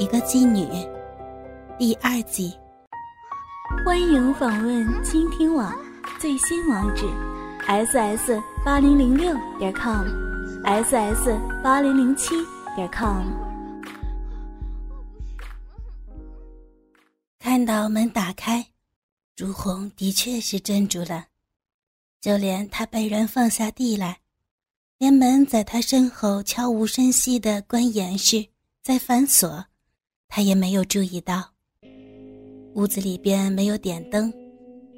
[0.00, 0.66] 一个妓女，
[1.78, 2.58] 第二集。
[3.84, 5.78] 欢迎访问倾听网
[6.18, 7.04] 最新网址
[7.68, 12.34] ：ss 八零零六点 com，ss 八零零七
[12.74, 13.26] 点 com。
[17.38, 18.66] 看到门打开，
[19.36, 21.26] 朱红的确是怔住了，
[22.22, 24.20] 就连他被人放下地来。
[24.96, 28.46] 连门在他身后悄无声息的关严实，
[28.82, 29.62] 在反锁，
[30.30, 31.44] 他也没有注意到。
[32.74, 34.32] 屋子里边没有点灯，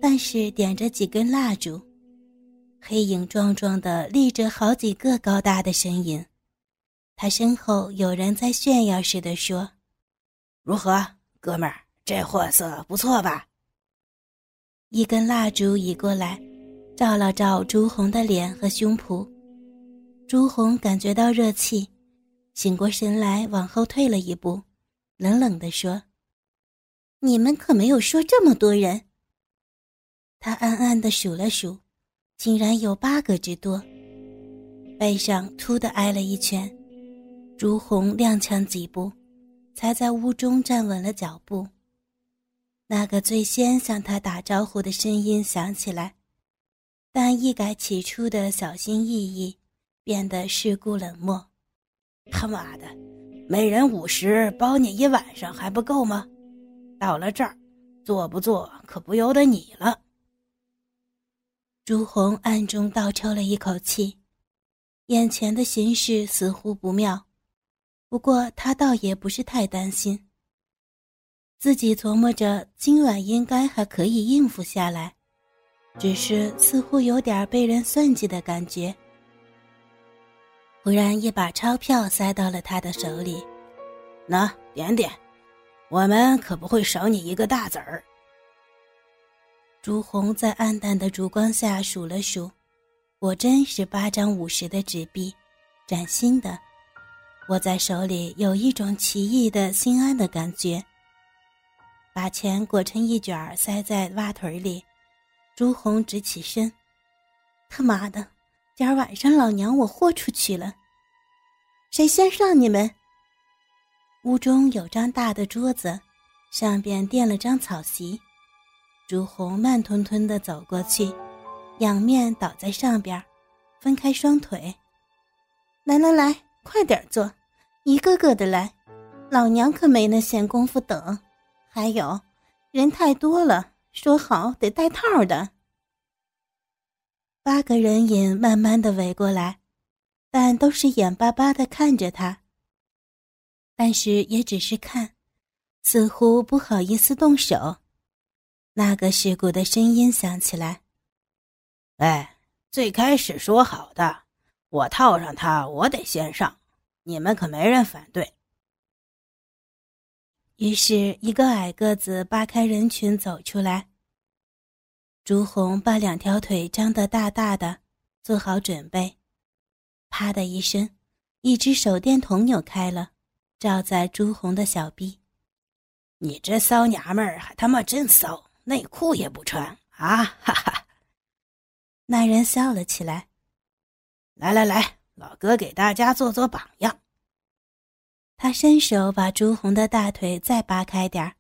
[0.01, 1.81] 但是点着几根蜡烛，
[2.79, 6.25] 黑影壮壮的立着好几个高大的身影。
[7.17, 9.69] 他身后有人在炫耀似的说
[10.63, 11.05] ：“如何，
[11.41, 13.47] 哥们儿，这货色不错吧？”
[14.91, 16.39] 一根蜡烛移过来，
[16.95, 19.27] 照了照朱红的脸和胸脯。
[20.29, 21.89] 朱红感觉到热气，
[22.53, 24.61] 醒过神来，往后退了一步，
[25.23, 26.03] 冷冷地说
[27.23, 29.03] ：“你们可没有说这么多人。”
[30.41, 31.79] 他暗暗地数了数，
[32.37, 33.81] 竟然有八个之多。
[34.99, 36.69] 背上突的挨了一拳，
[37.57, 39.13] 朱红踉跄几步，
[39.77, 41.69] 才在屋中站稳了脚步。
[42.89, 46.17] 那个最先向他打招呼的声音响起来，
[47.13, 49.57] 但一改起初的小心翼翼。
[50.03, 51.47] 变得世故冷漠，
[52.33, 52.89] 他妈的，
[53.49, 56.27] 每人五十，包你一晚上还不够吗？
[56.99, 57.57] 到了这儿，
[58.05, 60.01] 做不做可不由得你了。
[61.85, 64.17] 朱红暗中倒抽了一口气，
[65.07, 67.27] 眼前的形势似乎不妙，
[68.09, 70.29] 不过他倒也不是太担心。
[71.59, 75.15] 自己琢磨着今晚应该还可以应付下来，
[75.99, 78.95] 只是似乎有点被人算计的感觉。
[80.85, 83.41] 忽然，一把钞票塞到了他的手里，
[84.27, 85.09] 那点点，
[85.89, 88.03] 我们可不会少你一个大子儿。
[89.81, 92.51] 朱红在暗淡的烛光下数了数，
[93.21, 95.33] 果真是八张五十的纸币，
[95.87, 96.59] 崭新的，
[97.49, 100.85] 握在手里有一种奇异的心安的感觉。
[102.13, 104.85] 把钱裹成一卷塞在袜腿里，
[105.55, 106.71] 朱红直起身，
[107.71, 108.27] 他妈的！
[108.75, 110.73] 今儿晚上，老娘我豁出去了。
[111.91, 112.59] 谁先上？
[112.59, 112.91] 你们。
[114.25, 116.01] 屋中有张大的桌子，
[116.51, 118.19] 上边垫了张草席。
[119.07, 121.13] 朱红慢吞吞的走过去，
[121.81, 123.23] 仰面倒在上边，
[123.79, 124.75] 分开双腿。
[125.85, 127.31] 来来来，快点坐，
[127.85, 128.73] 一个个的来，
[129.29, 131.19] 老娘可没那闲工夫等。
[131.69, 132.19] 还有，
[132.71, 135.51] 人太多了，说好得带套的。
[137.45, 139.59] 八个人影慢慢的围过来，
[140.31, 142.43] 但都是眼巴巴的看着他。
[143.75, 145.17] 但是也只是看，
[145.83, 147.79] 似乎不好意思动手。
[148.75, 150.83] 那个世故的声音响起来
[151.99, 152.37] ：“哎，
[152.71, 154.23] 最开始说好的，
[154.69, 156.61] 我套上他，我得先上，
[157.03, 158.35] 你们可没人反对。”
[160.59, 163.89] 于是，一个矮个子扒开人群走出来。
[165.25, 167.79] 朱红把两条腿张得大大的，
[168.25, 169.19] 做好准备。
[170.11, 170.91] 啪的一声，
[171.43, 173.13] 一只手电筒扭开了，
[173.61, 175.21] 照在朱红的小臂。
[176.19, 180.25] 你这骚娘们儿还他妈真骚，内裤也不穿啊！
[180.25, 180.87] 哈哈。
[182.07, 183.29] 那人笑了起来。
[184.35, 186.99] 来来来，老哥给大家做做榜样。
[188.37, 191.37] 他伸手把朱红的大腿再扒开点儿。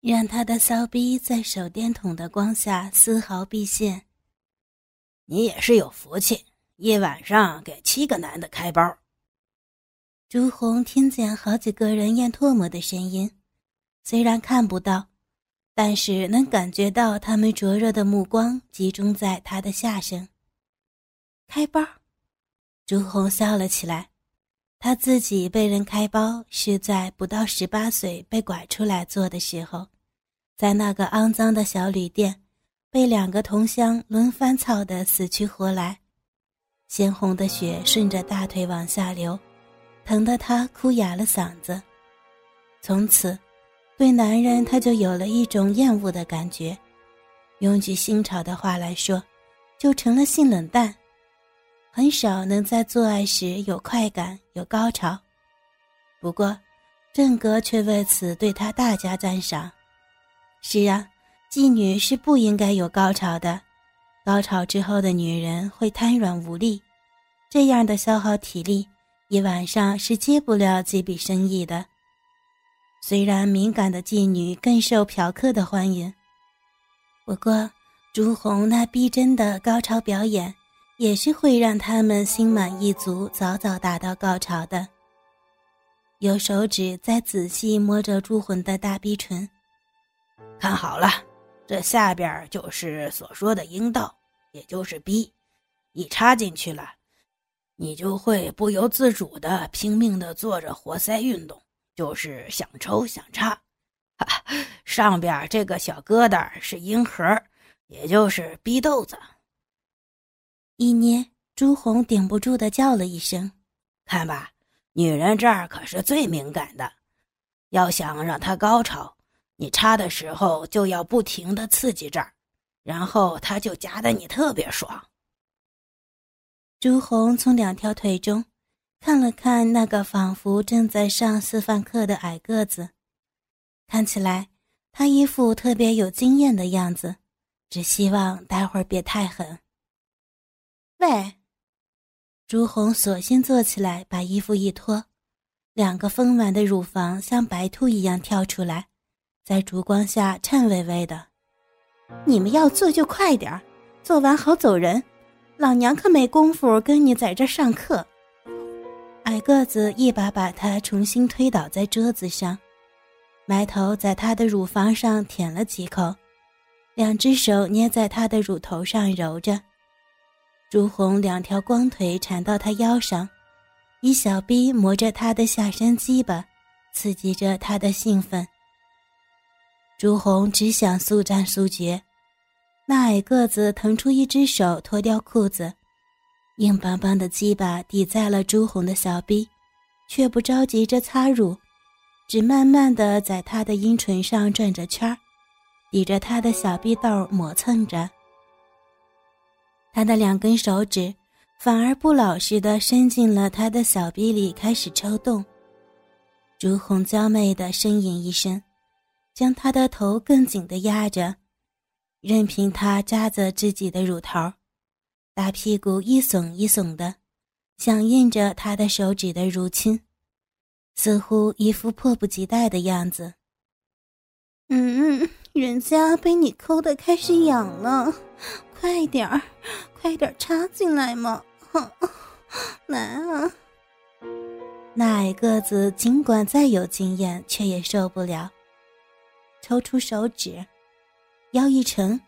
[0.00, 4.06] 让他的骚逼在手电筒的光下丝毫毕现。
[5.26, 6.46] 你也是有福气，
[6.76, 8.82] 一晚上给七个男的开包。
[10.28, 13.30] 朱红听见好几个人咽唾沫的声音，
[14.02, 15.08] 虽然看不到，
[15.74, 20.28] 但是能感觉到他们灼热的目光集中在他的下身。
[21.46, 21.84] 开包，
[22.86, 24.09] 朱红笑了起来。
[24.82, 29.86] 他自己被人开包，是在不到十八岁被拐出来做的时候，
[30.56, 32.34] 在那个肮脏的小旅店，
[32.90, 35.98] 被两个同乡轮番操得死去活来，
[36.88, 39.38] 鲜红的血顺着大腿往下流，
[40.06, 41.80] 疼得他哭哑了嗓子。
[42.80, 43.38] 从此，
[43.98, 46.74] 对男人他就有了一种厌恶的感觉，
[47.58, 49.22] 用句新潮的话来说，
[49.78, 50.94] 就成了性冷淡。
[51.92, 55.18] 很少能在做爱时有快感、有高潮，
[56.20, 56.56] 不过，
[57.12, 59.70] 郑哥却为此对他大加赞赏。
[60.62, 61.08] 是啊，
[61.50, 63.60] 妓女是不应该有高潮的，
[64.24, 66.80] 高潮之后的女人会瘫软无力，
[67.50, 68.86] 这样的消耗体力，
[69.28, 71.84] 一晚上是接不了几笔生意的。
[73.02, 76.12] 虽然敏感的妓女更受嫖客的欢迎，
[77.24, 77.68] 不过
[78.12, 80.54] 朱红那逼真的高潮表演，
[81.00, 84.86] 也是会让他们心满意足，早早达到高潮的。
[86.18, 89.48] 有手指在仔细摸着朱魂的大逼唇，
[90.58, 91.08] 看好了，
[91.66, 94.14] 这下边就是所说的阴道，
[94.52, 95.32] 也就是逼，
[95.92, 96.90] 一插进去了，
[97.76, 101.58] 你就会不由自主的拼命的做着活塞运动。
[101.96, 103.58] 就是想抽想插，
[104.84, 107.42] 上边这个小疙瘩是阴核，
[107.86, 109.18] 也就是逼豆子。
[110.82, 113.52] 一捏，朱红顶不住的叫了一声
[114.06, 114.50] ：“看吧，
[114.94, 116.90] 女人这儿可是最敏感的，
[117.68, 119.14] 要想让她高潮，
[119.56, 122.32] 你插的时候就要不停的刺激这儿，
[122.82, 125.06] 然后她就夹得你特别爽。”
[126.80, 128.42] 朱红从两条腿中。
[129.00, 132.90] 看了看那个仿佛正在上示范课的矮个子，
[133.86, 134.48] 看起来
[134.92, 137.16] 他一副特别有经验的样子，
[137.68, 139.58] 只希望待会儿别太狠。
[141.00, 141.32] 喂，
[142.46, 145.02] 朱红索性坐起来，把衣服一脱，
[145.72, 148.86] 两个丰满的乳房像白兔一样跳出来，
[149.42, 151.28] 在烛光下颤巍巍的。
[152.26, 153.62] 你们要做就快点儿，
[154.02, 155.02] 做完好走人，
[155.56, 158.06] 老娘可没工夫跟你在这上课。
[159.22, 162.58] 矮个子一把把他重新推倒在桌子上，
[163.46, 166.14] 埋头在他的乳房上舔了几口，
[166.94, 169.58] 两只手捏在他的乳头上揉着。
[170.70, 173.28] 朱红两条光腿缠到他腰上，
[174.02, 176.44] 一小臂磨着他的下身鸡巴，
[176.94, 178.46] 刺激着他的兴奋。
[179.98, 182.00] 朱红只想速战速决，
[182.86, 185.72] 那矮个子腾出一只手脱掉裤子。
[186.58, 189.48] 硬邦邦的鸡巴抵在了朱红的小臂，
[190.08, 191.56] 却不着急着插入，
[192.28, 195.18] 只慢慢的在他的阴唇上转着圈儿，
[195.90, 198.08] 抵着他的小臂豆磨蹭着。
[199.92, 201.14] 他的两根手指
[201.58, 205.44] 反而不老实的伸进了他的小臂里，开始抽动。
[206.58, 208.62] 朱红娇媚的呻吟一声，
[209.34, 211.34] 将他的头更紧的压着，
[212.20, 214.52] 任凭他扎着自己的乳头。
[215.34, 217.14] 大屁股一耸一耸的，
[217.78, 220.00] 响应着他的手指的入侵，
[220.94, 223.34] 似乎一副迫不及待的样子。
[224.68, 228.12] 嗯，人家被你抠的开始痒了，
[228.80, 229.40] 快点儿，
[230.00, 231.42] 快点插进来嘛！
[231.70, 231.90] 哼
[232.86, 233.52] 来啊！
[234.94, 238.50] 那矮个子尽管再有经验，却也受不了，
[239.62, 240.64] 抽出手指，
[241.52, 242.20] 腰一沉。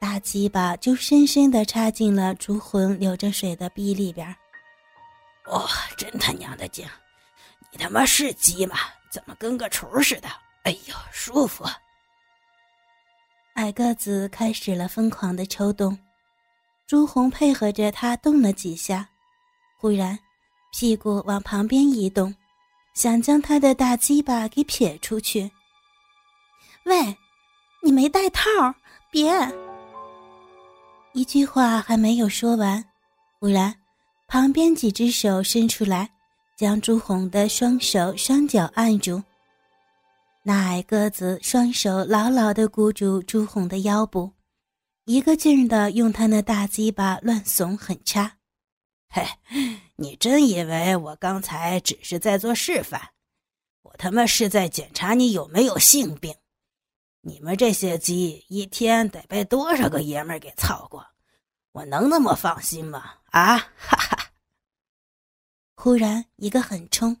[0.00, 4.26] 大鸡巴就深深地插进了朱红流着水的逼里边。
[5.46, 6.84] 哇，真他娘的精！
[7.70, 8.74] 你他妈是鸡吗？
[9.12, 10.28] 怎么跟个雏似的？
[10.64, 11.64] 哎呦，舒服！
[13.54, 15.98] 矮个子开始了疯狂的抽动，
[16.86, 19.08] 朱红配合着他动了几下，
[19.78, 20.18] 忽然
[20.72, 22.34] 屁股往旁边移动，
[22.94, 25.50] 想将他的大鸡巴给撇出去。
[26.84, 27.16] 喂，
[27.82, 28.50] 你没带套，
[29.10, 29.30] 别！
[31.12, 32.82] 一句话还没有说完，
[33.38, 33.74] 忽然，
[34.26, 36.10] 旁边几只手伸出来，
[36.56, 39.22] 将朱红的双手双脚按住。
[40.44, 44.32] 那矮个子双手牢牢地箍住朱红的腰部，
[45.04, 48.38] 一个劲儿地用他那大鸡巴乱耸狠插。
[49.08, 49.24] 嘿，
[49.94, 53.00] 你真以为我刚才只是在做示范？
[53.82, 56.34] 我他妈是在检查你有没有性病。
[57.20, 61.06] 你们这些鸡一天得被多少个爷们儿给操过？
[61.70, 63.14] 我能那么放心吗？
[63.26, 64.30] 啊，哈哈！
[65.76, 67.16] 忽然一个狠冲，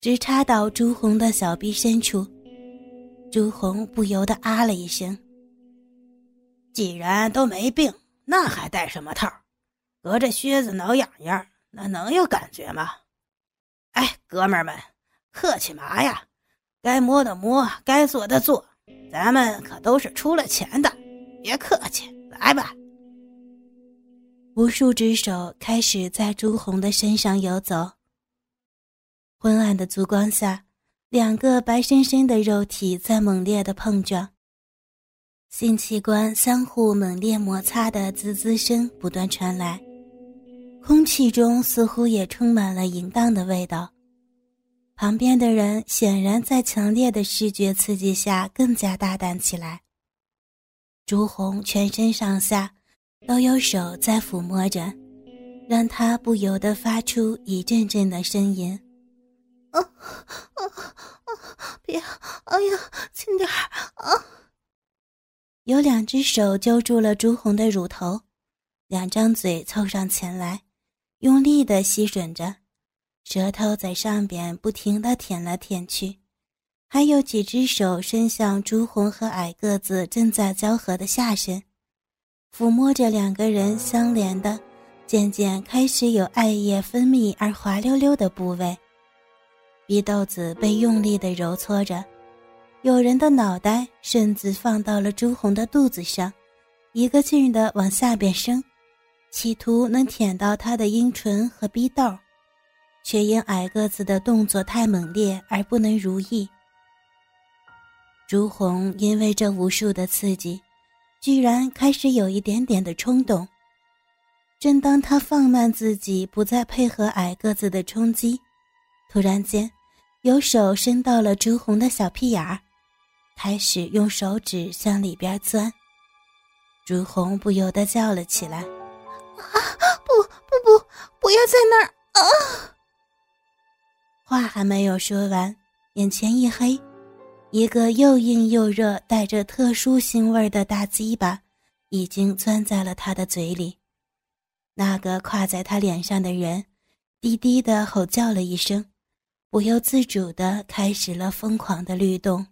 [0.00, 2.26] 直插到朱红的小臂深处，
[3.34, 5.18] 朱红不由得啊了一声。
[6.72, 7.92] 既然都没病，
[8.24, 9.28] 那还带什么套？
[10.00, 12.92] 隔着靴子挠痒痒，那能有感觉吗？
[13.90, 14.72] 哎，哥们儿们，
[15.32, 16.22] 客气嘛呀？
[16.80, 18.64] 该摸的摸，该做的做。
[19.10, 20.96] 咱们可都是出了钱的，
[21.42, 22.72] 别客气，来吧。
[24.54, 27.90] 无数只手开始在朱红的身上游走。
[29.40, 30.64] 昏暗的烛光下，
[31.14, 34.28] 两个白生生的肉体在猛烈的碰撞，
[35.48, 39.80] 性器官相互猛烈摩擦的滋滋声不断传来，
[40.82, 43.88] 空气中似乎也充满了淫荡的味道。
[44.96, 49.82] 旁边的人显然在强烈的视觉刺激下更加大胆起来。
[51.06, 52.68] 朱红全身上下
[53.24, 54.92] 都有手在抚摸着，
[55.68, 58.76] 让他不由得发出一阵阵的呻吟。
[59.80, 59.90] 啊
[60.54, 61.78] 啊啊！
[61.82, 61.98] 别
[62.44, 62.78] 哎呀，
[63.12, 63.52] 轻点儿
[63.94, 64.24] 啊！
[65.64, 68.20] 有两只手揪住了朱红的乳头，
[68.86, 70.62] 两张嘴凑上前来，
[71.18, 72.56] 用力的吸吮着，
[73.24, 76.20] 舌头在上边不停的舔来舔去。
[76.86, 81.62] 还有几只手伸向朱红和矮个子正在交合的下身，
[82.56, 84.60] 抚摸着两个人相连的、
[85.06, 88.78] 渐渐开始有艾叶分泌而滑溜溜的部位。
[89.86, 92.04] 逼豆子被用力的揉搓着，
[92.82, 96.32] 有人的脑袋甚至放到了朱红的肚子上，
[96.92, 98.62] 一个劲儿的往下边伸，
[99.30, 102.16] 企图能舔到他的阴唇和鼻窦，
[103.02, 106.48] 却因矮个子的动作太猛烈而不能如意。
[108.26, 110.58] 朱红因为这无数的刺激，
[111.20, 113.46] 居然开始有一点点的冲动。
[114.58, 118.40] 正当他放慢自己，不再配合矮个子的冲击，
[119.14, 119.70] 突然间，
[120.22, 122.58] 有手伸到了朱红的小屁眼儿，
[123.36, 125.72] 开始用手指向里边钻。
[126.84, 128.58] 朱红不由得叫了起来
[129.38, 129.54] ：“啊，
[130.04, 130.86] 不不不，
[131.20, 132.74] 不要在那儿啊！”
[134.26, 135.54] 话还没有说完，
[135.92, 136.76] 眼前一黑。
[137.52, 141.38] 一个又硬又热、带着特殊腥味的大鸡巴，
[141.90, 143.78] 已经钻在了他的嘴里。
[144.74, 146.64] 那个跨在他脸上的人，
[147.20, 148.84] 低低的吼叫了一声，
[149.54, 152.44] 不由自主地开始了疯狂的律动。